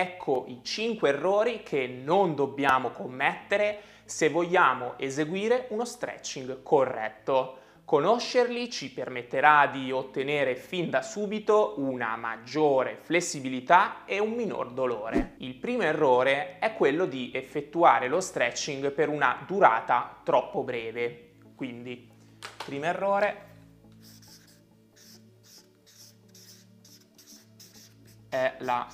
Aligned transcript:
ecco 0.00 0.44
i 0.48 0.60
5 0.62 1.08
errori 1.08 1.62
che 1.62 1.86
non 1.86 2.34
dobbiamo 2.34 2.90
commettere 2.90 3.80
se 4.04 4.28
vogliamo 4.28 4.94
eseguire 4.98 5.66
uno 5.70 5.84
stretching 5.84 6.62
corretto. 6.62 7.58
Conoscerli 7.84 8.68
ci 8.68 8.92
permetterà 8.92 9.68
di 9.68 9.92
ottenere 9.92 10.56
fin 10.56 10.90
da 10.90 11.02
subito 11.02 11.74
una 11.76 12.16
maggiore 12.16 12.98
flessibilità 13.00 14.04
e 14.04 14.18
un 14.18 14.32
minor 14.32 14.72
dolore. 14.72 15.34
Il 15.38 15.54
primo 15.54 15.82
errore 15.82 16.58
è 16.58 16.74
quello 16.74 17.06
di 17.06 17.30
effettuare 17.32 18.08
lo 18.08 18.20
stretching 18.20 18.90
per 18.90 19.08
una 19.08 19.44
durata 19.46 20.20
troppo 20.24 20.64
breve. 20.64 21.34
Quindi, 21.54 22.08
primo 22.64 22.86
errore, 22.86 23.44
è 28.28 28.56
la 28.58 28.86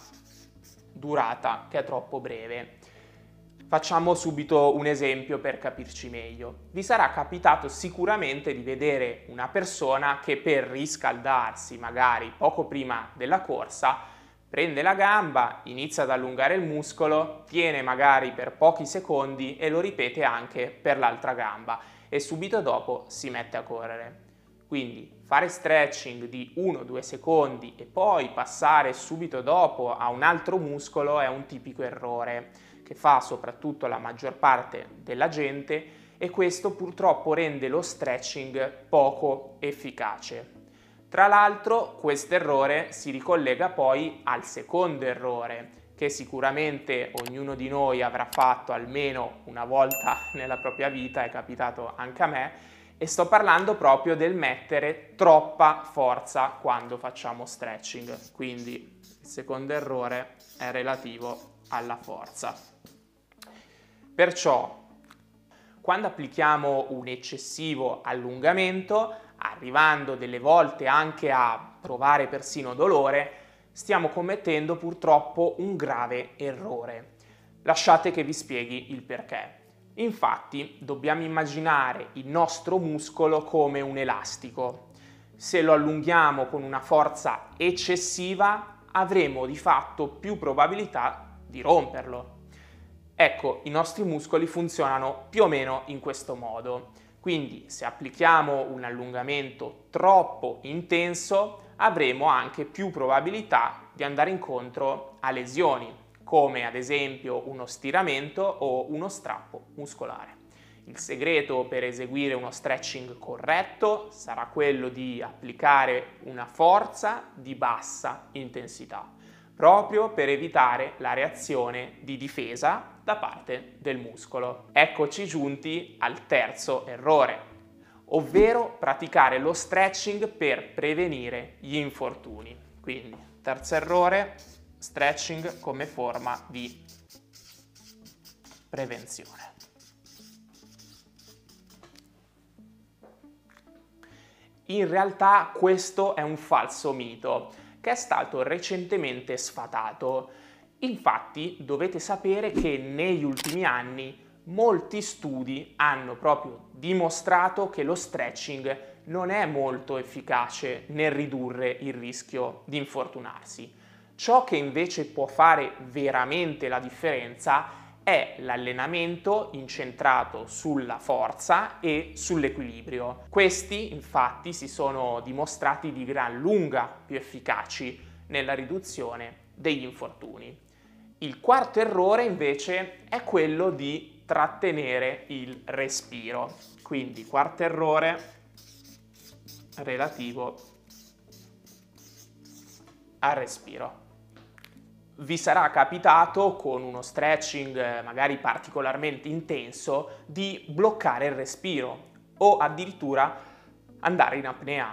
durata 1.03 1.67
che 1.69 1.81
è 1.81 1.85
troppo 1.85 2.21
breve. 2.21 2.79
Facciamo 3.67 4.15
subito 4.15 4.77
un 4.77 4.87
esempio 4.87 5.41
per 5.41 5.59
capirci 5.59 6.09
meglio. 6.09 6.69
Vi 6.71 6.83
sarà 6.83 7.11
capitato 7.11 7.69
sicuramente 7.69 8.55
di 8.55 8.63
vedere 8.63 9.25
una 9.29 9.49
persona 9.49 10.21
che 10.23 10.37
per 10.37 10.65
riscaldarsi, 10.65 11.77
magari 11.79 12.33
poco 12.37 12.67
prima 12.67 13.11
della 13.15 13.41
corsa, 13.41 13.99
prende 14.49 14.83
la 14.83 14.95
gamba, 14.95 15.63
inizia 15.65 16.05
ad 16.05 16.11
allungare 16.11 16.55
il 16.55 16.63
muscolo, 16.63 17.45
tiene 17.49 17.83
magari 17.83 18.31
per 18.33 18.53
pochi 18.53 18.87
secondi 18.87 19.57
e 19.57 19.71
lo 19.71 19.81
ripete 19.81 20.23
anche 20.23 20.69
per 20.69 20.99
l'altra 20.99 21.33
gamba 21.33 21.81
e 22.09 22.21
subito 22.21 22.61
dopo 22.61 23.07
si 23.09 23.31
mette 23.31 23.57
a 23.57 23.63
correre. 23.63 24.32
Quindi 24.73 25.21
fare 25.27 25.49
stretching 25.49 26.31
di 26.31 26.55
1-2 26.57 27.01
secondi 27.01 27.75
e 27.77 27.85
poi 27.85 28.31
passare 28.31 28.95
subito 28.95 29.43
dopo 29.43 29.95
a 29.95 30.09
un 30.09 30.23
altro 30.23 30.57
muscolo 30.57 31.21
è 31.21 31.29
un 31.29 31.45
tipico 31.45 31.83
errore 31.83 32.53
che 32.83 32.95
fa 32.95 33.21
soprattutto 33.21 33.87
la 33.87 33.99
maggior 33.99 34.33
parte 34.33 34.87
della 34.95 35.29
gente 35.29 36.15
e 36.17 36.31
questo 36.31 36.71
purtroppo 36.75 37.35
rende 37.35 37.69
lo 37.69 37.83
stretching 37.83 38.87
poco 38.89 39.57
efficace. 39.59 40.51
Tra 41.11 41.27
l'altro 41.27 41.97
questo 42.01 42.35
errore 42.35 42.93
si 42.93 43.11
ricollega 43.11 43.69
poi 43.69 44.21
al 44.23 44.43
secondo 44.43 45.05
errore 45.05 45.81
che 45.95 46.09
sicuramente 46.09 47.13
ognuno 47.27 47.55
di 47.55 47.69
noi 47.69 48.01
avrà 48.01 48.27
fatto 48.31 48.73
almeno 48.73 49.41
una 49.45 49.67
volta 49.67 50.17
nella 50.35 50.57
propria 50.57 50.89
vita, 50.89 51.25
è 51.25 51.29
capitato 51.29 51.93
anche 51.95 52.23
a 52.23 52.27
me, 52.27 52.53
e 52.99 53.07
sto 53.07 53.27
parlando 53.27 53.75
proprio 53.75 54.15
del 54.17 54.35
mettere 54.35 55.15
troppa 55.17 55.83
forza 55.91 56.49
quando 56.61 56.97
facciamo 56.99 57.47
stretching. 57.47 58.33
Quindi 58.33 59.01
il 59.21 59.27
secondo 59.27 59.73
errore 59.73 60.37
è 60.59 60.71
relativo 60.71 61.55
alla 61.69 61.97
forza. 61.97 62.55
Perciò, 64.15 64.81
quando 65.81 66.07
applichiamo 66.07 66.87
un 66.91 67.09
eccessivo 67.09 68.03
allungamento, 68.03 69.15
arrivando 69.37 70.15
delle 70.15 70.39
volte 70.39 70.87
anche 70.87 71.31
a 71.33 71.77
provare 71.81 72.29
persino 72.29 72.75
dolore, 72.75 73.33
stiamo 73.73 74.09
commettendo 74.09 74.77
purtroppo 74.77 75.57
un 75.59 75.77
grave 75.77 76.37
errore. 76.37 77.15
Lasciate 77.63 78.11
che 78.11 78.23
vi 78.23 78.33
spieghi 78.33 78.93
il 78.93 79.03
perché. 79.03 79.62
Infatti, 79.95 80.79
dobbiamo 80.81 81.23
immaginare 81.23 82.09
il 82.15 82.27
nostro 82.27 82.79
muscolo 82.79 83.43
come 83.43 83.81
un 83.83 83.99
elastico. 83.99 84.89
Se 85.37 85.61
lo 85.61 85.75
allunghiamo 85.75 86.47
con 86.47 86.63
una 86.63 86.81
forza 86.81 87.49
eccessiva, 87.57 88.79
avremo 88.93 89.45
di 89.45 89.57
fatto 89.57 90.09
più 90.09 90.39
probabilità 90.39 91.37
di 91.47 91.61
romperlo. 91.61 92.41
Ecco, 93.15 93.61
i 93.65 93.71
nostri 93.71 94.05
muscoli 94.05 94.47
funzionano 94.47 95.27
più 95.29 95.43
o 95.43 95.49
meno 95.49 95.83
in 95.87 96.01
questo 96.01 96.35
modo. 96.35 96.93
Quindi 97.21 97.67
se 97.69 97.85
applichiamo 97.85 98.63
un 98.71 98.85
allungamento 98.85 99.85
troppo 99.91 100.59
intenso 100.63 101.61
avremo 101.77 102.27
anche 102.27 102.65
più 102.65 102.91
probabilità 102.91 103.89
di 103.93 104.05
andare 104.05 104.31
incontro 104.31 105.19
a 105.21 105.31
lesioni, 105.31 106.02
come 106.33 106.65
ad 106.65 106.77
esempio 106.77 107.47
uno 107.51 107.67
stiramento 107.67 108.41
o 108.41 108.91
uno 108.91 109.11
strappo 109.11 109.67
muscolare. 109.75 110.37
Il 110.85 110.97
segreto 110.97 111.67
per 111.67 111.85
eseguire 111.85 112.33
uno 112.33 112.51
stretching 112.51 113.19
corretto 113.19 114.11
sarà 114.11 114.47
quello 114.47 114.89
di 114.89 115.21
applicare 115.21 116.21
una 116.21 116.47
forza 116.47 117.29
di 117.35 117.55
bassa 117.55 118.29
intensità, 118.33 119.07
proprio 119.55 120.15
per 120.15 120.31
evitare 120.31 120.95
la 120.97 121.13
reazione 121.13 121.97
di 122.01 122.17
difesa 122.17 122.99
da 123.05 123.17
parte 123.17 123.75
del 123.77 123.99
muscolo. 123.99 124.69
Eccoci 124.73 125.27
giunti 125.27 125.97
al 125.99 126.25
terzo 126.25 126.87
errore, 126.87 127.41
ovvero 128.07 128.75
praticare 128.79 129.39
lo 129.39 129.53
stretching 129.53 130.29
per 130.29 130.73
prevenire 130.73 131.57
gli 131.59 131.77
infortuni. 131.77 132.57
Quindi, 132.81 133.15
terzo 133.43 133.75
errore, 133.75 134.35
stretching 134.83 135.61
come 135.61 135.87
forma 135.87 136.45
di 136.49 136.85
prevenzione. 138.69 139.51
In 144.67 144.89
realtà 144.89 145.53
questo 145.55 146.17
è 146.17 146.23
un 146.23 146.37
falso 146.37 146.93
mito 146.93 147.53
che 147.81 147.91
è 147.91 147.95
stato 147.95 148.43
recentemente 148.43 149.37
sfatato 149.37 150.41
Infatti 150.83 151.59
dovete 151.61 152.01
sapere 152.01 152.51
che 152.51 152.77
negli 152.77 153.23
ultimi 153.23 153.65
anni 153.65 154.19
molti 154.45 155.01
studi 155.01 155.75
hanno 155.77 156.17
proprio 156.17 156.71
dimostrato 156.73 157.71
che 157.71 157.85
lo 157.85 157.95
stretching 157.95 158.91
non 159.05 159.31
è 159.31 159.47
molto 159.47 159.97
efficace 159.97 160.85
nel 160.89 161.13
ridurre 161.13 161.71
il 161.71 161.95
rischio 161.95 162.63
di 162.65 162.79
infortunarsi. 162.79 163.73
Ciò 164.15 164.45
che 164.45 164.57
invece 164.57 165.07
può 165.07 165.27
fare 165.27 165.73
veramente 165.91 166.69
la 166.69 166.79
differenza 166.79 167.81
è 168.03 168.37
l'allenamento 168.39 169.51
incentrato 169.53 170.47
sulla 170.47 170.99
forza 170.99 171.81
e 171.81 172.13
sull'equilibrio. 172.15 173.27
Questi 173.29 173.93
infatti 173.93 174.53
si 174.53 174.69
sono 174.69 175.21
dimostrati 175.21 175.93
di 175.93 176.05
gran 176.05 176.39
lunga 176.39 176.93
più 177.05 177.17
efficaci 177.17 178.01
nella 178.27 178.55
riduzione 178.55 179.51
degli 179.55 179.85
infortuni. 179.85 180.57
Il 181.19 181.39
quarto 181.39 181.79
errore 181.79 182.25
invece 182.25 183.05
è 183.09 183.23
quello 183.23 183.71
di 183.71 184.23
trattenere 184.27 185.25
il 185.29 185.63
respiro. 185.67 186.57
Quindi 186.83 187.25
quarto 187.27 187.63
errore 187.63 188.41
relativo 189.77 190.57
al 193.21 193.35
respiro. 193.37 194.02
Vi 195.23 195.37
sarà 195.37 195.71
capitato 195.71 196.57
con 196.57 196.83
uno 196.83 197.01
stretching 197.01 197.77
eh, 197.77 198.03
magari 198.03 198.39
particolarmente 198.39 199.29
intenso 199.29 200.23
di 200.27 200.65
bloccare 200.67 201.27
il 201.27 201.33
respiro 201.33 202.11
o 202.39 202.57
addirittura 202.57 203.41
andare 204.01 204.39
in 204.39 204.49
apnea. 204.49 204.93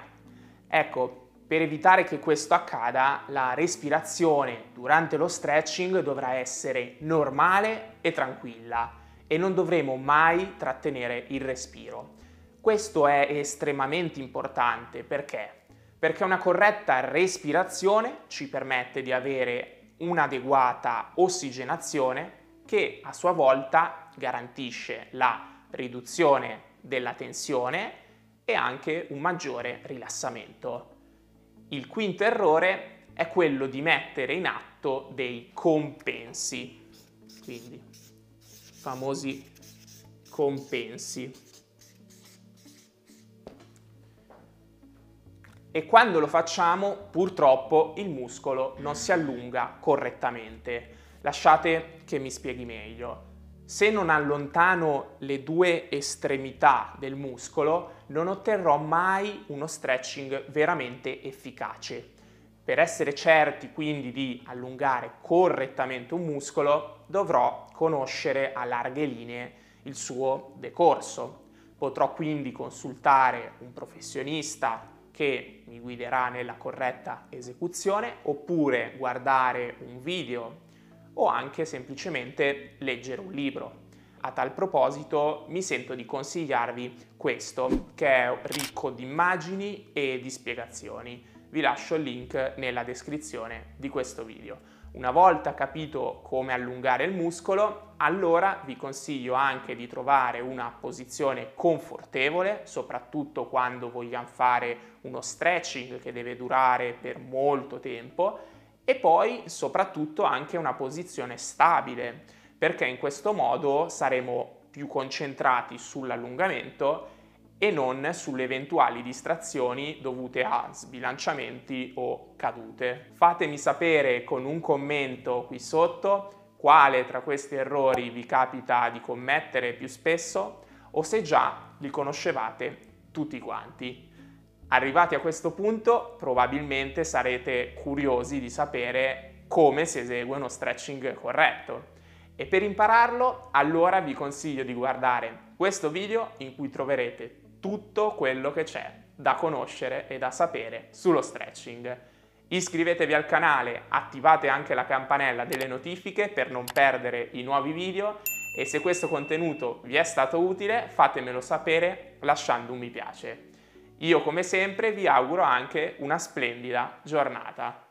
Ecco, 0.67 1.29
per 1.47 1.63
evitare 1.63 2.03
che 2.03 2.19
questo 2.19 2.53
accada, 2.53 3.23
la 3.29 3.55
respirazione 3.55 4.65
durante 4.71 5.17
lo 5.17 5.27
stretching 5.27 5.99
dovrà 6.01 6.33
essere 6.33 6.97
normale 6.99 7.95
e 8.01 8.11
tranquilla 8.11 8.97
e 9.25 9.35
non 9.39 9.55
dovremo 9.55 9.95
mai 9.95 10.57
trattenere 10.57 11.25
il 11.29 11.41
respiro. 11.41 12.17
Questo 12.61 13.07
è 13.07 13.25
estremamente 13.31 14.19
importante 14.19 15.03
perché? 15.03 15.49
Perché 15.97 16.23
una 16.23 16.37
corretta 16.37 16.99
respirazione 16.99 18.19
ci 18.27 18.47
permette 18.47 19.01
di 19.01 19.11
avere 19.11 19.78
un'adeguata 19.99 21.11
ossigenazione 21.15 22.37
che 22.65 22.99
a 23.03 23.13
sua 23.13 23.31
volta 23.31 24.09
garantisce 24.15 25.07
la 25.11 25.63
riduzione 25.71 26.61
della 26.81 27.13
tensione 27.13 27.93
e 28.45 28.53
anche 28.53 29.07
un 29.09 29.19
maggiore 29.19 29.81
rilassamento. 29.83 30.97
Il 31.69 31.87
quinto 31.87 32.23
errore 32.23 33.05
è 33.13 33.27
quello 33.29 33.67
di 33.67 33.81
mettere 33.81 34.33
in 34.33 34.47
atto 34.47 35.11
dei 35.13 35.51
compensi, 35.53 36.87
quindi 37.43 37.81
famosi 38.79 39.51
compensi. 40.29 41.31
E 45.71 45.85
quando 45.85 46.19
lo 46.19 46.25
facciamo, 46.25 46.95
purtroppo, 47.11 47.93
il 47.97 48.09
muscolo 48.09 48.73
non 48.79 48.95
si 48.95 49.11
allunga 49.11 49.77
correttamente. 49.79 50.97
Lasciate 51.21 52.01
che 52.05 52.17
mi 52.17 52.31
spieghi 52.31 52.65
meglio. 52.65 53.27
Se 53.65 53.91
non 53.91 54.09
allontano 54.09 55.17
le 55.19 55.43
due 55.43 55.91
estremità 55.91 56.95
del 56.97 57.13
muscolo, 57.13 57.97
non 58.07 58.27
otterrò 58.27 58.77
mai 58.77 59.43
uno 59.49 59.67
stretching 59.67 60.49
veramente 60.49 61.21
efficace. 61.21 62.13
Per 62.63 62.79
essere 62.79 63.13
certi 63.13 63.71
quindi 63.71 64.11
di 64.11 64.41
allungare 64.47 65.17
correttamente 65.21 66.15
un 66.15 66.25
muscolo 66.25 67.03
dovrò 67.05 67.67
conoscere 67.73 68.53
a 68.53 68.65
larghe 68.65 69.05
linee 69.05 69.53
il 69.83 69.93
suo 69.93 70.53
decorso. 70.55 71.43
Potrò 71.77 72.11
quindi 72.13 72.51
consultare 72.51 73.53
un 73.59 73.71
professionista 73.71 74.97
che 75.19 75.63
mi 75.65 75.81
guiderà 75.81 76.29
nella 76.29 76.53
corretta 76.53 77.25
esecuzione 77.27 78.19
oppure 78.21 78.93
guardare 78.95 79.75
un 79.85 79.99
video 79.99 80.61
o 81.15 81.27
anche 81.27 81.65
semplicemente 81.65 82.75
leggere 82.77 83.19
un 83.19 83.33
libro. 83.33 83.87
A 84.21 84.31
tal 84.31 84.53
proposito 84.53 85.43
mi 85.49 85.61
sento 85.61 85.93
di 85.93 86.05
consigliarvi 86.05 87.07
questo 87.17 87.89
che 87.95 88.07
è 88.07 88.39
ricco 88.43 88.91
di 88.91 89.03
immagini 89.03 89.89
e 89.91 90.21
di 90.21 90.29
spiegazioni. 90.29 91.21
Vi 91.49 91.59
lascio 91.59 91.95
il 91.95 92.03
link 92.03 92.53
nella 92.55 92.85
descrizione 92.85 93.73
di 93.75 93.89
questo 93.89 94.23
video. 94.23 94.78
Una 94.91 95.11
volta 95.11 95.53
capito 95.53 96.19
come 96.23 96.51
allungare 96.51 97.03
il 97.03 97.13
muscolo, 97.13 97.93
allora 97.97 98.61
vi 98.65 98.75
consiglio 98.75 99.35
anche 99.35 99.75
di 99.75 99.85
trovare 99.85 100.39
una 100.39 100.75
posizione 100.77 101.51
confortevole, 101.53 102.61
soprattutto 102.63 103.47
quando 103.47 103.91
vogliamo 103.91 104.25
fare 104.25 104.97
uno 105.01 105.21
stretching 105.21 105.99
che 105.99 106.11
deve 106.11 106.35
durare 106.35 106.93
per 106.99 107.19
molto 107.19 107.79
tempo 107.79 108.39
e 108.83 108.95
poi 108.95 109.43
soprattutto 109.45 110.23
anche 110.23 110.57
una 110.57 110.73
posizione 110.73 111.37
stabile, 111.37 112.25
perché 112.57 112.85
in 112.85 112.97
questo 112.97 113.31
modo 113.31 113.89
saremo 113.89 114.57
più 114.71 114.87
concentrati 114.87 115.77
sull'allungamento 115.77 117.17
e 117.61 117.71
non 117.71 118.09
sulle 118.13 118.43
eventuali 118.43 119.03
distrazioni 119.03 119.99
dovute 120.01 120.43
a 120.43 120.69
sbilanciamenti 120.71 121.91
o 121.95 122.33
cadute. 122.37 123.11
Fatemi 123.15 123.57
sapere 123.57 124.23
con 124.23 124.45
un 124.45 124.61
commento 124.61 125.43
qui 125.45 125.59
sotto 125.59 126.53
quale 126.55 127.05
tra 127.05 127.19
questi 127.19 127.55
errori 127.55 128.09
vi 128.11 128.25
capita 128.25 128.89
di 128.89 129.01
commettere 129.01 129.73
più 129.73 129.87
spesso 129.87 130.63
o 130.91 131.03
se 131.03 131.21
già 131.21 131.73
li 131.79 131.89
conoscevate 131.89 132.77
tutti 133.11 133.37
quanti. 133.39 134.09
Arrivati 134.69 135.15
a 135.15 135.19
questo 135.19 135.51
punto 135.51 136.15
probabilmente 136.17 137.03
sarete 137.03 137.73
curiosi 137.73 138.39
di 138.39 138.49
sapere 138.49 139.43
come 139.49 139.85
si 139.85 139.99
esegue 139.99 140.37
uno 140.37 140.47
stretching 140.47 141.13
corretto 141.15 141.97
e 142.35 142.45
per 142.45 142.63
impararlo 142.63 143.49
allora 143.51 143.99
vi 143.99 144.13
consiglio 144.13 144.63
di 144.63 144.73
guardare 144.73 145.47
questo 145.57 145.89
video 145.89 146.35
in 146.37 146.55
cui 146.55 146.69
troverete 146.69 147.38
tutto 147.59 148.15
quello 148.15 148.51
che 148.51 148.63
c'è 148.63 148.91
da 149.15 149.35
conoscere 149.35 150.07
e 150.07 150.17
da 150.17 150.31
sapere 150.31 150.87
sullo 150.91 151.21
stretching. 151.21 151.97
Iscrivetevi 152.47 153.13
al 153.13 153.25
canale, 153.25 153.83
attivate 153.89 154.47
anche 154.47 154.73
la 154.73 154.85
campanella 154.85 155.45
delle 155.45 155.67
notifiche 155.67 156.29
per 156.29 156.49
non 156.49 156.65
perdere 156.71 157.29
i 157.33 157.43
nuovi 157.43 157.71
video 157.71 158.21
e 158.55 158.65
se 158.65 158.79
questo 158.79 159.07
contenuto 159.07 159.81
vi 159.83 159.95
è 159.95 160.03
stato 160.03 160.39
utile 160.39 160.87
fatemelo 160.89 161.41
sapere 161.41 162.15
lasciando 162.21 162.71
un 162.71 162.79
mi 162.79 162.89
piace. 162.89 163.47
Io 163.97 164.21
come 164.21 164.43
sempre 164.43 164.93
vi 164.93 165.07
auguro 165.07 165.43
anche 165.43 165.95
una 165.99 166.17
splendida 166.17 166.99
giornata. 167.03 167.88